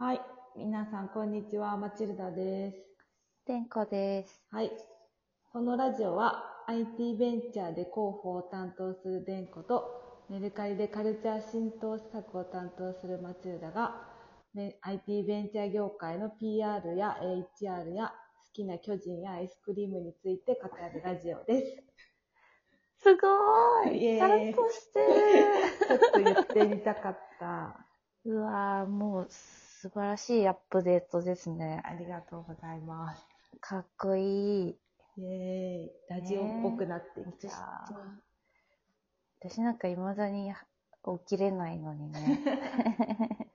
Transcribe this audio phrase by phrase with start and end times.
[0.00, 0.20] はい。
[0.56, 1.76] 皆さん、こんにちは。
[1.76, 2.76] マチルダです。
[3.44, 4.40] てんこです。
[4.48, 4.70] はい。
[5.52, 7.90] このラジオは、IT ベンチャーで広
[8.22, 14.06] 報を担当するデンコと、メルカリでカルチャー浸透施策を担当するマチルダが、
[14.54, 17.16] ね IT ベンチャー業界の PR や
[17.60, 23.02] HR や好きな巨人やアイスクリームについて語るラジオです。
[23.02, 25.00] すごーいイエーイちゃんとして
[25.88, 27.84] ちょっと言ってみたかった。
[28.24, 29.28] る うわーもう
[29.80, 31.80] 素晴らしいアップデートですね。
[31.84, 33.24] ありがとうございます。
[33.60, 34.76] かっこいい。
[35.18, 36.20] イエーイ。
[36.20, 37.88] ラジオっぽくなってき私た。
[39.40, 42.40] 私なんか未だに起きれないのにね。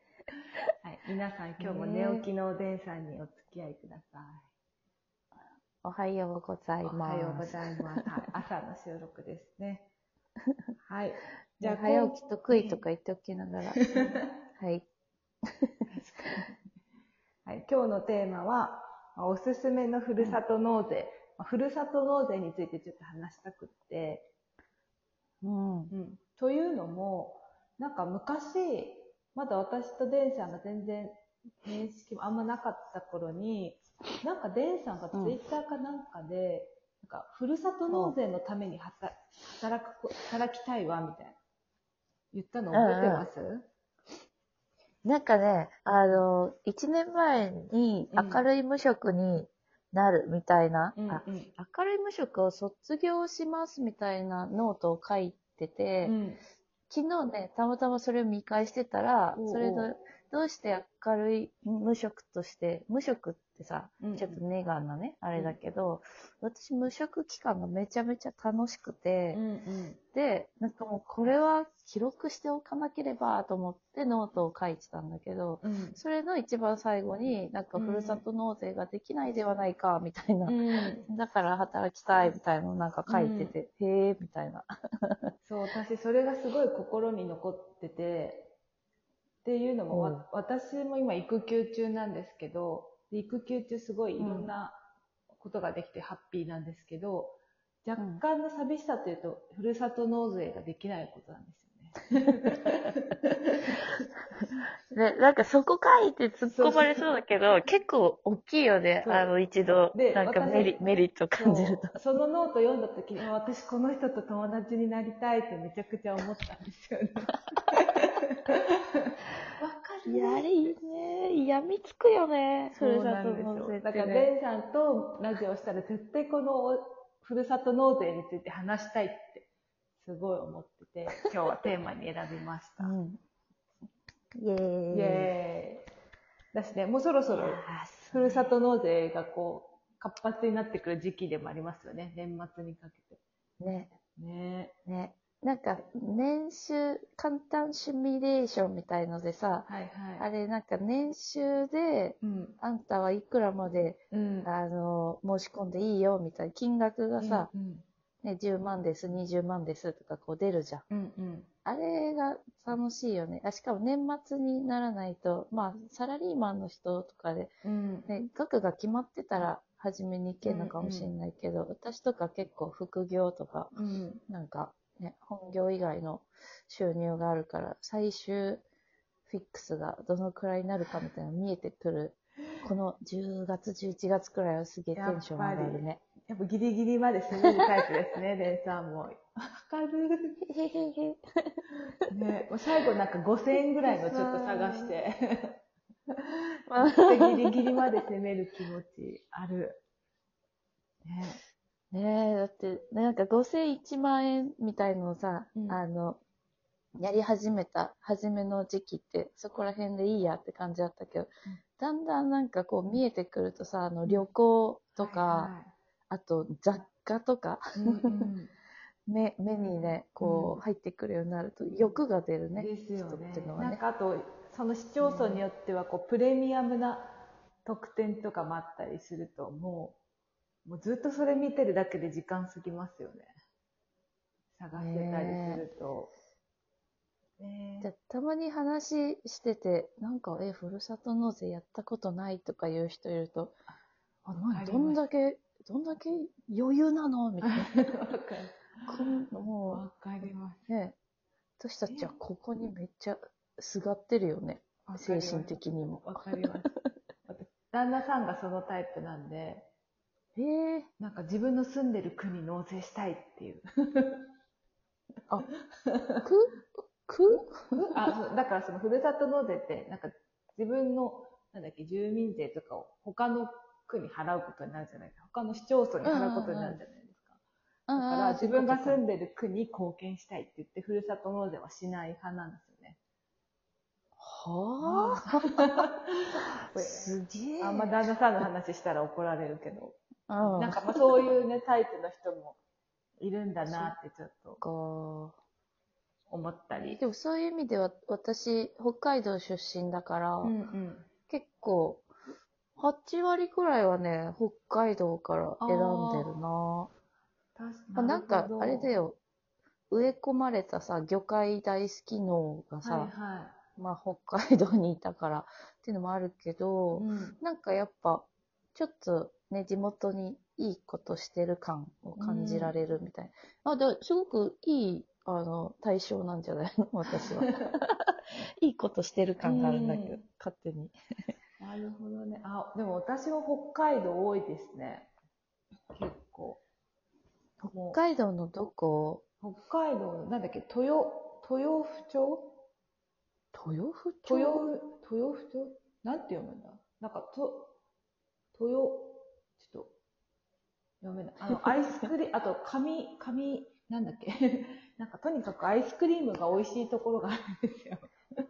[0.81, 4.26] はい、皆さん今日も寝起きのおでんさんにお付き合いくださ
[5.84, 6.84] おはようござい。
[6.84, 7.16] います。
[7.16, 8.09] おはようございます。
[8.09, 9.81] はい、朝の収録ですね。
[10.88, 11.14] はい。
[11.59, 13.73] じゃあ、早起き得意とか言っておきながら。
[14.62, 14.88] はい。
[17.45, 18.83] はい、今日のテーマは、
[19.16, 21.08] まあおすすめのふるさと納税。
[21.38, 24.23] まあふるさと納税についてちょっと話したくって、
[25.44, 25.81] うん。
[25.81, 27.33] うん、というのも、
[27.78, 28.58] なんか昔、
[29.36, 31.09] まだ私とデンさんが全然
[31.66, 33.75] 面識もあんまなかった頃に、
[34.23, 36.67] なんかデンさんがツイッターかなんかで、
[37.03, 39.16] なんかふるさと納税のために働
[39.59, 41.33] 働く働きたいわ、みたいな。
[42.33, 43.61] 言ったの覚えてます、
[45.06, 49.45] なんかね、あの、一年前に明るい無職に
[49.92, 51.23] なるみたいな、うん、うん、あ
[51.78, 56.38] 明るい無職を卒業しますみたいなノートを書いてて、うん。
[56.90, 59.76] 昨日ね、たまたまそれを見返してたらおうおう、それで、
[60.32, 66.02] どうして明るい無職として、無職ってさうん、ちょっとネガなね、あれだけど、
[66.42, 69.95] 私無職期間がめちゃめちゃ楽しくて、うん、うん。
[70.14, 75.92] で、なんかもうこれは記録しておかなければと思ってノートを書いてたんだけど、うん。
[75.95, 80.48] それの一番最後に、なんかふるさと納税ができないではないか、みたいな。
[80.48, 81.06] うん。
[81.17, 84.66] だから働きたいみたいなのなんか書いてて、へえ、みたいな。
[85.48, 88.44] そう、私それがすごい心に残ってて、
[89.42, 94.74] っていうのも、私も今育休中なんですけど、で育休中すごいいろんな
[95.40, 97.30] ことができてハッピーなんですけど、
[97.86, 101.58] 若干の寂しさというと、ふるさと納税ができないことなんです
[102.14, 102.26] よね。
[104.92, 109.04] で、 なんかそこ書いて突っ込まれそうだけど、結構大きいよね。
[109.08, 112.00] あの、一度で、なんか私メリメリット感じると。
[112.00, 117.10] そのノート読んだ時に、あ私この人と友達になりたいってめちゃくちゃ思ったんですよね。
[120.11, 121.47] わかるやりいいね。
[121.47, 122.71] 病みつくよね。
[122.77, 123.30] ふるさと。
[123.30, 124.14] 納税ってだから、ね。
[124.14, 126.77] ベンさんとラジオしたら絶対この
[127.21, 129.47] ふるさと納税について話したいって
[130.06, 132.83] すごい思ってて、今日はテーマに選びました。
[132.83, 133.19] うん。
[134.36, 134.97] イェーイ。
[134.97, 135.94] イエーイ。
[136.53, 137.45] だしね、もうそろそろ
[138.12, 142.13] ふるさと納税がこう、活発になってくる時期でもありますよね。
[142.15, 143.21] 年末にかけて。
[143.65, 143.89] ね、
[144.19, 145.15] ねね。
[145.44, 149.89] なんか、年収、簡単シミュレーションみたいのでさ、はいはい。
[150.19, 152.50] あれなんか年収で、うん。
[152.59, 154.44] あんたはいくらまで、うん。
[154.48, 157.80] あの、申し込んでいいよみたいな金額がさ、うん
[158.24, 160.81] ね、10万です、20万ですとかこう出るじゃん。
[160.92, 161.44] うんうん。
[161.65, 163.42] あれが楽しいよね。
[163.45, 168.03] あしかも年末にならないと、まあ、サラリーマンの人とかで、うん。
[168.07, 174.21] ね、額が決まってたら、初めに行けるのかもしれないけど、私とか結構副業とか、うん。
[174.30, 174.71] なんか、
[175.03, 176.21] ね、本業以外の
[176.68, 178.57] 収入があるから、最終
[179.25, 182.15] フィックスがどのくらいになるかみたいなの見えてくる。
[182.68, 186.00] この10月、11月くらいはすげえテンション上がるね。
[186.27, 189.00] やっぱギリギリまで攻めるタイプですね、レンさんも。
[189.00, 189.09] わ
[189.69, 190.09] かる。
[192.13, 195.13] ね、もう最後なんか5000円ぐらいのちょっと探して、
[196.68, 199.81] まあで ギリギリまで攻める気持ちある。
[201.06, 201.52] ね。
[201.94, 206.18] ねえ、だって、なんか5000、1万円みたいのをさ、うんあの、
[207.00, 211.27] やり始めた、初めの時期って、そこら辺でいいやって感じだったけど、
[211.79, 215.63] だんだんなんかこう見えてくるとさ、あの旅行とか、は
[216.09, 218.50] あと雑貨とか、いはいうんうん
[219.07, 222.63] 目目にね、こうんう入ってくるようになると欲が出るね。
[222.63, 223.57] ですよ人ってねいうの。
[223.57, 223.71] はね。
[223.71, 224.15] なんかあと、
[224.51, 227.00] その市町村によっては、こう、プレミアムな
[227.65, 230.02] 特典とかもあったりすると、もう、
[230.68, 233.25] もうずっとそれ見てるだけで時間過ぎますよね。
[234.60, 236.10] 探してたりすると。
[237.39, 243.54] ねでたまに話してて、なんか、え、ふるさと納税やったことないとかいう人いると、
[244.24, 245.38] あ、なんどんだけ、
[245.68, 246.10] どんだけ
[246.50, 247.31] 余裕なの？
[247.31, 249.39] みたいな。
[249.39, 250.57] もわかります。
[250.69, 250.94] う、ね、
[251.59, 253.18] 私たちはここにめっちゃ
[253.59, 254.62] すがってるよね。
[254.98, 256.01] 精神的にも。
[256.06, 256.63] わかります。
[257.27, 259.63] 私旦那さんがそのタイプなんで、
[260.38, 260.41] へ
[260.77, 260.85] え。
[261.00, 263.62] なんか自分の住んでる区に納税したいっていう。
[265.30, 265.44] あ
[268.12, 270.09] そうだからそのふるさと納税って、なんか
[270.57, 273.47] 自分の、なんだっけ、住民税とかを他の
[273.88, 275.27] 区に払うことになるじゃないですか。
[275.33, 277.35] 他の市町村に払うことになるじゃないですか。
[277.88, 282.97] だから自分が住んでる区に貢献したいって言って、ふるさと納税はしない派なんですよね。
[284.18, 285.13] は
[286.74, 286.80] あ？
[286.80, 287.63] すげえ。
[287.63, 289.94] あんま旦那さんの話したら怒られるけど、
[290.41, 290.59] うん。
[290.62, 292.56] なんかまあそういうね、タイプの人も
[293.19, 295.33] いるんだなってちょっとか。
[296.31, 296.97] 思ったり。
[296.97, 301.06] でもそういう意味では、私、北海道出身だから、うんうん。
[301.30, 302.00] 結構、
[302.75, 306.89] 8割くらいはね、北海道から選んでるな。
[307.56, 308.89] 確あなんかあれだ。
[308.91, 309.15] よ、
[309.91, 315.45] 植え込まれたさ、魚介大好き脳がさ、はいはまあ北海道にいたからっ
[315.83, 316.53] ていうのもあるけい。
[316.53, 318.24] ど、うんなんかやっぱ、
[318.74, 323.31] ちょっとね、地元にいいことしてる感を感じられるみたい
[323.63, 323.71] な。
[323.71, 326.88] あ、で、すごくいい、あの、対象なんじゃないの？
[326.94, 327.44] 私は。
[328.61, 330.91] いいことしてる感があるんだけど、うん勝手に。
[331.61, 332.41] なるほどね。
[332.44, 335.07] あ、でも私も北海道多いですね。
[335.95, 336.59] 結構。
[337.73, 339.23] も北海道のどこ？
[339.41, 340.83] う北海道の、なんだっけ、豊、
[341.49, 342.53] 豊府町？
[343.67, 344.38] 豊府町？
[344.39, 344.81] 豊府、
[345.15, 345.77] 豊府町？
[346.03, 346.69] なんて読むんだ？
[346.99, 347.69] なんか、と、
[348.59, 348.89] 豊、
[351.03, 351.33] 読めない。
[351.39, 354.65] あの、 アイスクリーム、あと、紙、紙、なんだっけ
[354.97, 357.97] なんか、とにかくアイスクリームが美味しいところがあるんですよ。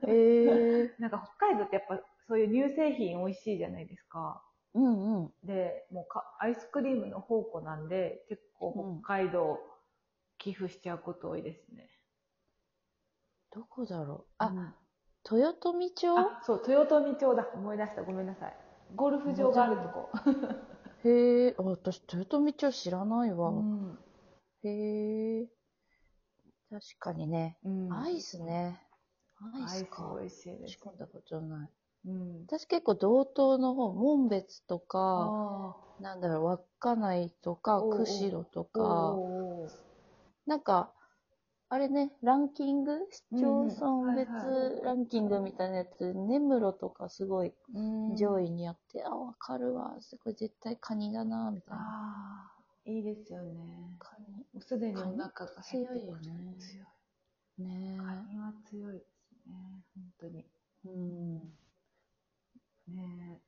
[0.08, 0.96] へえ。
[1.00, 4.44] なんか、北海道ってやっぱ、そういう乳製品美味しいじゃないですか。
[4.74, 5.34] うんうん。
[5.44, 9.60] で、もうか、アイスクリームの宝庫なんで、結構北海道
[10.38, 11.90] 寄付しちゃうこと多いですね。
[13.52, 14.76] どこだろうあ、うん
[15.26, 16.10] 豊富町？
[16.18, 17.48] あ、そう、豊富町だ。
[17.54, 18.04] 思い出した。
[18.04, 18.56] ごめんなさい。
[18.96, 20.10] ゴルフ場があるとこ。
[21.06, 23.50] へえ、あ私、豊富町知らないわ。
[23.50, 23.98] うん。
[24.64, 25.48] へえ。
[26.70, 27.58] 確かにね。
[27.64, 28.82] うんアイスね。
[29.54, 30.16] アイアイススか。
[30.20, 30.74] 美味しいです。
[30.74, 31.70] 仕込んだことない。
[32.06, 32.42] うん。
[32.46, 36.46] 私結構道東の方、門別とか、あなんだろう、
[36.80, 38.80] 稚内とか、釧路とあ。
[38.80, 39.18] か、
[40.46, 40.94] なんか、
[41.74, 43.00] あれね、ランキング？
[43.10, 47.82] 市町村別ランキングみたいなやつ、根室とかすごいう
[48.14, 51.82] ん上位にあって、あ、わかるわ、すごい絶対カニだな、みたいな。
[51.82, 52.52] あ
[52.86, 53.96] あ、いいですよね。
[53.98, 54.36] カニ。
[54.36, 56.84] もうすでにお腹が強いよね強
[57.58, 57.64] い。
[57.64, 59.84] ねカニは強いですね。
[59.96, 60.46] 本当に。
[60.86, 60.90] え。
[60.90, 61.40] うん。
[62.96, 63.42] ね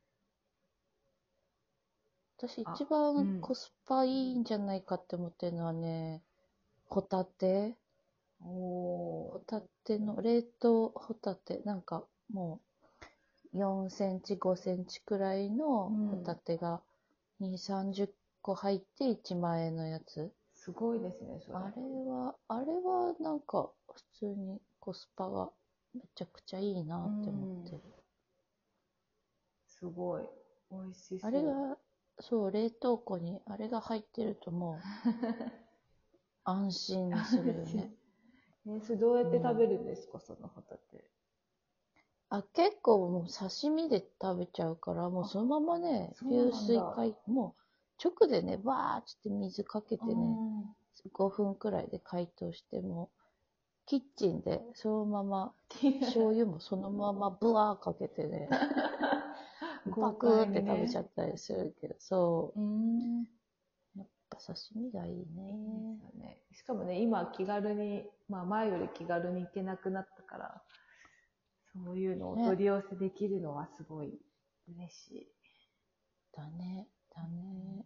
[2.39, 6.24] 私あ一うん番コスパいいんじゃないかって思ってるのはね、
[6.88, 7.75] ホタテ
[8.46, 12.62] おホおタテの、冷凍ホタテ、なんかも
[13.54, 16.82] う4センチ、5センチくらいのうんホタテが
[17.40, 18.08] 2、30
[18.42, 20.32] 個入って1万円のやつ。
[20.54, 21.58] すごいですね、それ。
[21.58, 25.52] あれは、あれはなんか普通にコスパが
[25.94, 27.82] めちゃくちゃいいなって思ってる。
[29.68, 30.24] すごい。
[30.72, 31.30] 美味しそう。
[31.30, 31.78] あれが、
[32.20, 34.78] そう、冷凍庫にあれが入ってるともう
[36.44, 37.95] 安心するよね。
[38.66, 41.10] ね、それどうやって食べるんですか、そのホタテ。
[42.30, 50.75] あ、結構もう刺身で食べちゃうから、もうそのままね、流水解、もう直でね、バーッつって水かけてね、うん。
[51.13, 53.10] 5分くらいで解凍しても、
[53.86, 55.54] キッチンでそのまま、
[56.01, 58.50] 醤油もそのままブワーかけてね、
[60.00, 62.60] バクーって食べちゃったりするけど、そう
[64.36, 65.44] ぱ刺身がいいいいですね。
[65.44, 66.38] よね。
[66.54, 70.62] しかもね、今気軽に、まあ前より気軽に行けなくなったから、
[71.74, 74.20] そういうのを取り寄せできるのはすごい
[74.68, 75.27] 嬉しい。
[76.36, 77.86] だね、だね。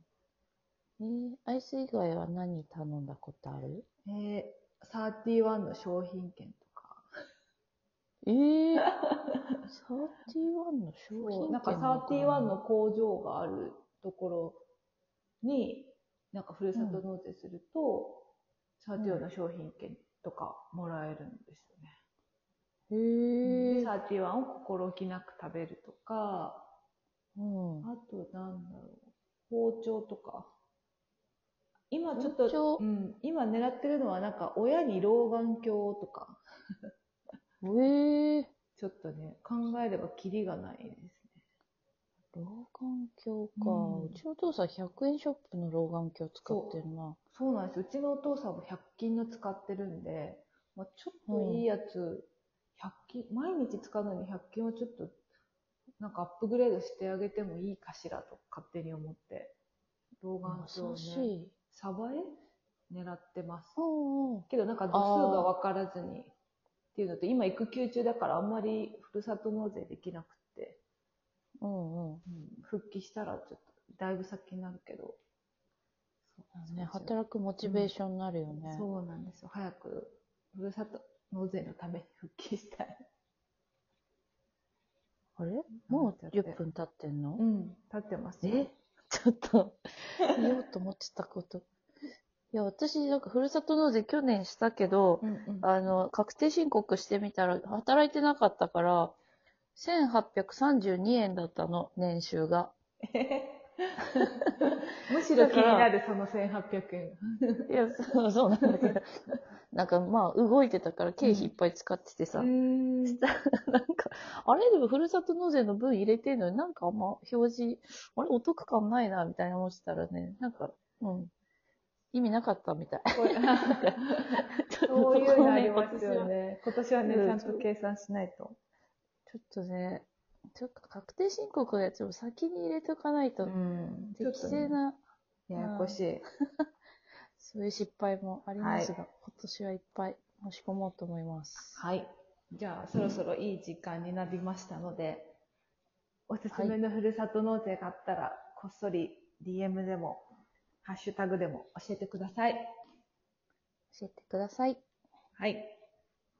[1.02, 3.86] えー、アイス以外は何頼んだことある？
[4.08, 7.04] えー、31の商品券とか。
[8.28, 8.80] えぇ、ー、
[9.88, 13.72] 31の商品券なんか31の工場がある
[14.04, 14.54] ところ
[15.44, 15.86] に、
[16.34, 18.20] なんかふるさと納税すると、
[18.88, 23.02] 31の商品券とかもらえるんですよね。
[23.02, 26.56] へで、31を心置きなく食べるとか、
[27.38, 27.80] うん。
[27.86, 29.10] あとなんだろう、
[29.50, 30.46] 包丁とか。
[31.92, 35.64] 今ちょっと、うん、今狙ってるのはなんか親に老眼鏡
[36.00, 36.28] とか、
[37.64, 38.46] えぇ、ー、
[38.78, 41.10] ちょっとね、考えればキリがないですね。
[42.40, 47.16] 老眼鏡か、うんうちのお父さん100円ショップの老眼鏡使ってるな。
[47.38, 47.80] そうなんです。
[47.82, 50.38] うちのお父さんも100均の使ってるんで、
[50.76, 52.24] まあ、ちょっといいやつ、
[52.82, 55.10] 100均、毎日使うのに100均をちょっと、
[56.00, 59.54] なんかアップグレードしてあげてもいいかしらと勝手に思って、
[60.22, 61.52] 老眼鏡ね、い。
[61.72, 62.16] サバエ
[62.94, 63.74] 狙ってます。
[63.78, 64.44] うんうん。
[64.44, 66.24] けどなんか度数が分からずにっ
[66.96, 70.39] ていうのと、今育休中だからあんまりふるさと納税できなく
[71.62, 72.20] うんうん。
[72.64, 73.58] 復帰したらちょっと
[73.98, 75.16] だいぶ先になるけど。
[76.74, 78.76] ね、働くモチベーションになるよね。
[78.78, 79.50] そうなんですよ。
[79.52, 80.08] 早く
[80.56, 81.02] ふるさと
[81.32, 82.98] 納税のために復帰したい。
[85.36, 85.52] あれ？
[85.88, 87.36] もう10分経ってんの？
[87.38, 87.64] うん、
[87.94, 88.56] 立ってますよ。
[88.56, 88.68] え？
[89.10, 89.74] ちょっと、
[90.38, 91.58] 言おうと思ってたこと。
[91.58, 91.62] い
[92.52, 99.12] や、私、なんか、ふるさと納税去年したけど、うんうん、あの、確定申告してみたら、働いてなかったから、
[99.80, 102.72] 1832円だったの、年収が。
[105.12, 107.18] むしろ気になるその1800円。
[107.70, 109.02] いや、そうそうなんだけど、
[109.72, 114.10] なんかまあ、動いてたから経費いっぱい使っててさ、んなんか、
[114.46, 117.80] あれでもふるさと納税の分入れてんのになんかあんま表示、
[118.18, 120.72] あれお得感ないな、みたいな思ってたらね、なんか、
[121.02, 121.32] うん、
[122.12, 123.02] 意味なかったみたい。
[124.88, 126.60] そういうのありますよね。
[126.66, 128.52] 今年はね、うんちゃんと計算しないと。
[129.32, 130.02] ちょっとね、
[130.56, 134.96] ちょっと確定申告のやつを先に入れとかないと、ん適正な、
[135.48, 136.22] ややこしい。
[137.38, 141.78] そういう失敗もありますが、今年はいっぱい申し込もうと思います。
[141.78, 142.08] はい。
[142.52, 145.24] じゃあ、そろそろいい時間になりましたので、
[146.28, 150.24] おすすめのふるさと納税があったら、こっそり DM でも、
[150.84, 152.54] ハッシュタグでも教えてください。
[154.00, 154.78] 教えてください。
[155.38, 155.80] はい。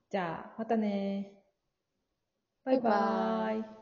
[0.10, 1.39] じゃあ、またね
[2.70, 3.79] バイバーイ。